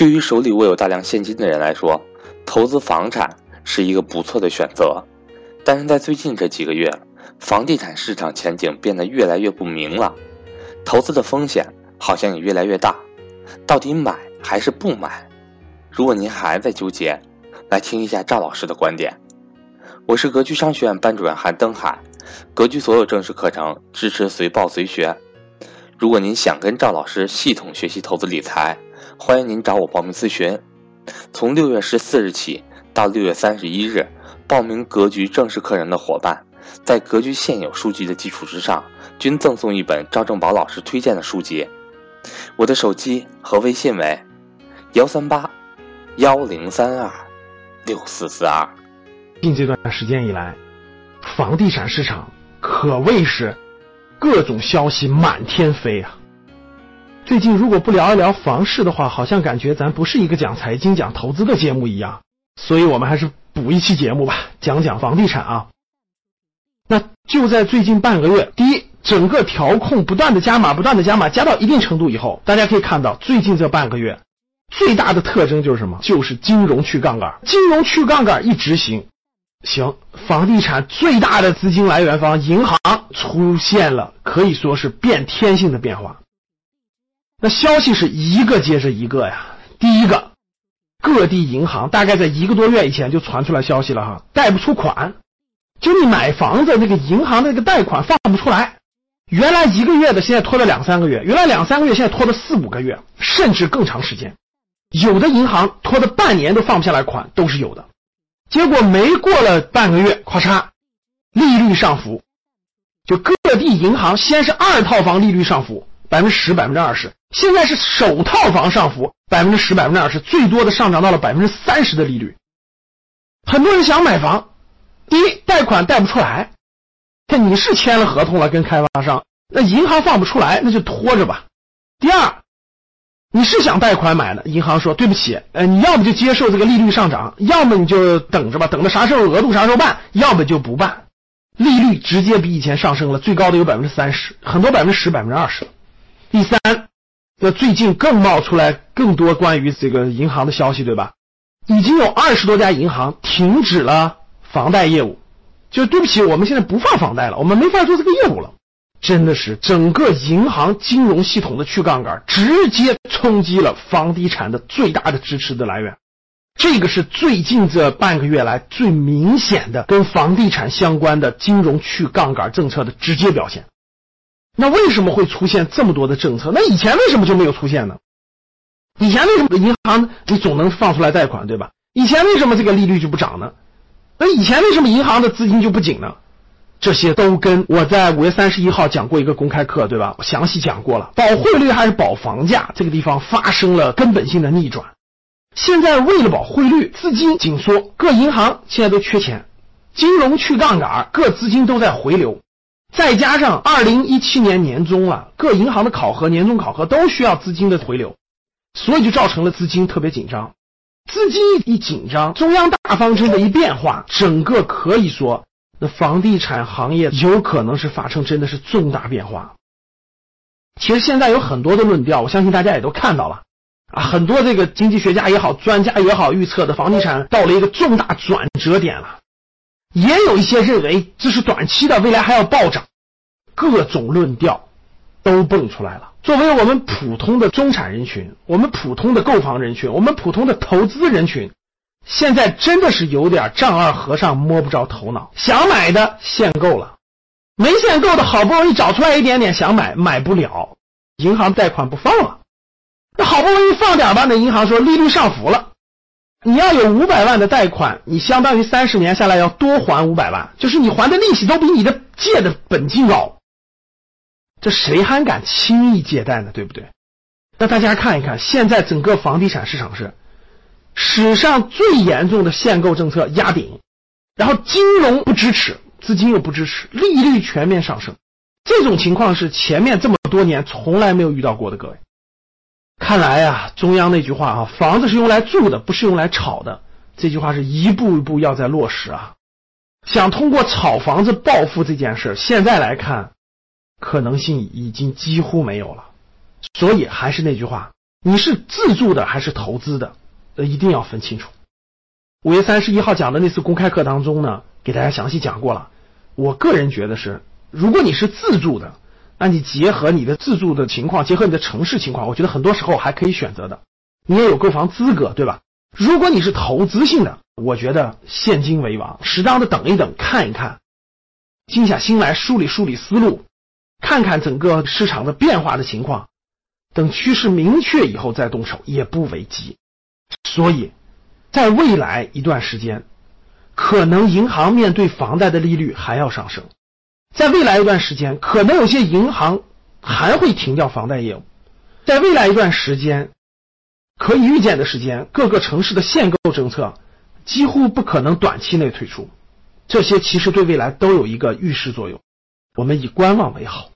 [0.00, 2.00] 对于手里握有大量现金的人来说，
[2.46, 5.04] 投资房产是一个不错的选择。
[5.62, 6.90] 但是在最近这几个月，
[7.38, 10.14] 房地产市场前景变得越来越不明朗，
[10.86, 11.66] 投资的风险
[11.98, 12.96] 好像也越来越大。
[13.66, 15.28] 到底买还是不买？
[15.90, 17.20] 如果您还在纠结，
[17.68, 19.20] 来听一下赵老师的观点。
[20.06, 21.98] 我是格局商学院班主任韩登海，
[22.54, 25.14] 格局所有正式课程支持随报随学。
[25.98, 28.78] 如果您想跟赵老师系统学习投资理财，
[29.22, 30.58] 欢迎您找我报名咨询。
[31.30, 34.08] 从六月十四日起到六月三十一日，
[34.48, 36.42] 报名格局正式课程的伙伴，
[36.84, 38.82] 在格局现有书籍的基础之上，
[39.18, 41.68] 均赠送一本赵正宝老师推荐的书籍。
[42.56, 44.18] 我的手机和微信为
[44.94, 45.48] 幺三八
[46.16, 47.12] 幺零三二
[47.84, 48.66] 六四四二。
[49.42, 50.56] 近这段时间以来，
[51.36, 53.54] 房地产市场可谓是
[54.18, 56.16] 各种消息满天飞啊。
[57.30, 62.22] 最近如果不聊一聊房市的话，好像感觉咱不是一个讲财经、讲投资的节目一样。
[62.60, 65.68] 所以我们还是补一期节目吧，讲讲房地产啊。
[66.88, 74.18] 那就在最近半个月，第一，整个调控不断的加码，不断的加码，加到一定程度以后，大家可以看到，最近这半个月
[74.76, 76.00] 最大的特征就是什么？
[76.02, 79.06] 就是金融去杠杆，金融去杠杆一执行，
[79.64, 79.94] 行，
[80.26, 82.76] 房地产最大的资金来源方银行
[83.14, 86.16] 出现了可以说是变天性的变化。
[87.40, 89.46] 那消息是一个接着一个呀。
[89.78, 90.32] 第一个，
[91.02, 95.14] 各地银行大概在一个多月以前就传出来消息了哈，贷不出款，
[95.80, 98.76] 就你买房子那个银行那个贷款放不出来，
[99.30, 104.34] 原来一个月的现在拖了两三个月，原来两三个月现在拖了四五个月，甚至更长时间，
[104.90, 107.86] 有的银行拖了半年都放不下来款都是有的。
[108.50, 110.64] 结果没过了半个月，咔嚓，
[111.32, 112.20] 利率上浮，
[113.06, 117.10] 就各地银行先是二套房利率上浮百分之十、百分之二十。
[117.30, 122.36] 现在是首套房上浮百分之十、百分之二十，最多的上涨到了百分之三十的利率。
[123.46, 124.50] 很多人想买房，
[125.08, 126.50] 第一贷款贷不出来，
[127.28, 129.22] 看你是签了合同了跟开发商，
[129.54, 131.44] 那银行放不出来，那就拖着吧。
[132.00, 132.34] 第二，
[133.30, 141.04] 你是想贷款买的，银行说对不起，呃，你要么就接受这个利率上涨，要么你就等着吧，等着啥时候额度啥时候办，要么就不办。
[141.56, 145.66] 利率直接比以前上升了，最高的有百分之三十，很多百分之十、百分之二十。
[146.30, 146.60] 第三。
[147.42, 151.12] 那最近更冒出来更多关于这个银行的消息，对吧？
[151.66, 155.18] 已经有二十多家银行停止了房贷业务，
[155.70, 158.52] 就对不起，我们现在不放房贷了，我们没法做这个业务了。
[159.00, 165.96] 真的是整个银行金融系统的去杠杆，直接冲击了房地产的最大的支持的来源。
[166.58, 173.64] 这个是最近这半个月来最明显的跟房地产相关的金融去杠杆政策的直接表现。
[174.56, 176.50] 那为什么会出现这么多的政策？
[176.52, 177.96] 那以前为什么就没有出现呢？
[178.98, 181.70] 以前为什么银行你总能放出来贷款，对吧？
[181.94, 183.52] 以前为什么这个利率就不涨呢？
[184.18, 186.14] 那以前为什么银行的资金就不紧呢？
[186.78, 190.14] 这些都跟我在五月三十一号讲过一个公开课，对吧？
[190.18, 194.84] 我详细讲过了，保汇率还是保房价这个地方发生了根本性的逆转。
[195.54, 199.46] 现在为了保汇率，资金紧缩，各银行现在都缺钱，
[199.94, 202.38] 金融去杠杆，各资金都在回流。
[202.92, 208.16] 再加上二零一七年年中了，各银行的考核、年终考核都需要资金的回流，
[208.74, 210.52] 所以就造成了资金特别紧张。
[211.10, 215.44] 资金一紧张，中央大方针的一变化，整个可以说，
[215.78, 219.54] 那房地产行业有可能是发生真的是重大变化。
[220.80, 223.42] 其实现在有很多的论调，我相信大家也都看到了
[223.92, 229.18] 啊，很多这个经济学家也好，专家也好，预测的房地产到了一个重大转折点了。
[229.94, 232.84] 也有一些认为这是短期的，未来还要暴涨，
[233.54, 234.68] 各种论调
[235.22, 236.12] 都蹦出来了。
[236.22, 241.50] 作为我们普通的中产人群，我们普通的购房人群，我们普通的投资人群，
[242.06, 245.30] 现在真的是有点丈二和尚摸不着头脑。
[245.34, 246.96] 想买的限购了，
[247.56, 250.76] 没限购的好不容易找出来一点点想买，买不了，
[251.16, 252.38] 银行贷款不放了。
[253.16, 255.69] 那好不容易放点吧，那银行说利率上浮了。
[256.44, 263.36] 你要有五百万的贷款，你相当于三十年下来要多还五百万，就是你还的利息都比你的借的本金高。
[264.62, 266.50] 这谁还敢轻易借贷呢？
[266.52, 266.86] 对不对？
[267.58, 270.14] 那大家看一看，现在整个房地产市场是
[270.94, 273.78] 史上最严重的限购政策压顶，
[274.34, 278.14] 然后金融不支持，资金又不支持，利率全面上升，
[278.64, 281.96] 这种情况是前面这么多年从来没有遇到过的，各位。
[283.00, 286.82] 看来呀，中央那句话啊，房子是用来住的，不是用来炒的。
[287.16, 289.34] 这句话是一步一步要在落实啊。
[290.06, 293.32] 想通过炒房子暴富这件事，现在来看，
[293.98, 296.04] 可能性已经几乎没有了。
[296.78, 297.90] 所以还是那句话，
[298.24, 300.12] 你是自住的还是投资的，
[300.56, 301.50] 呃，一定要分清楚。
[302.44, 305.88] 五月三十一号讲的那次公开课当中呢，给大家详细讲过了。
[306.36, 308.94] 我个人觉得是，如果你是自住的，
[309.42, 313.80] 那你结合你的自住的情况，结合你的城市情况，我觉得很多时候还可以选择的。
[314.26, 315.60] 你也有购房资格，对吧？
[315.96, 320.80] 如果你是投资性的，我觉得现金为王，适当的等一等，看一看，
[321.66, 323.46] 静下心来梳理梳理思路，
[324.02, 326.28] 看看整个市场的变化的情况，
[326.92, 329.78] 等趋势明确以后再动手也不为急。
[330.44, 330.92] 所以，
[331.50, 333.04] 在未来一段时间，
[333.74, 336.64] 可能银行面对房贷的利率还要上升，
[337.34, 339.62] 在未来一段时间，可能有些银行
[340.02, 341.42] 还会停掉房贷业务，
[342.04, 343.30] 在未来一段时间。
[344.18, 346.92] 可以预见的时间，各个城市的限购政策
[347.46, 349.30] 几乎不可能短期内退出，
[349.88, 352.20] 这些其实对未来都有一个预示作用。
[352.76, 353.88] 我们以观望为好。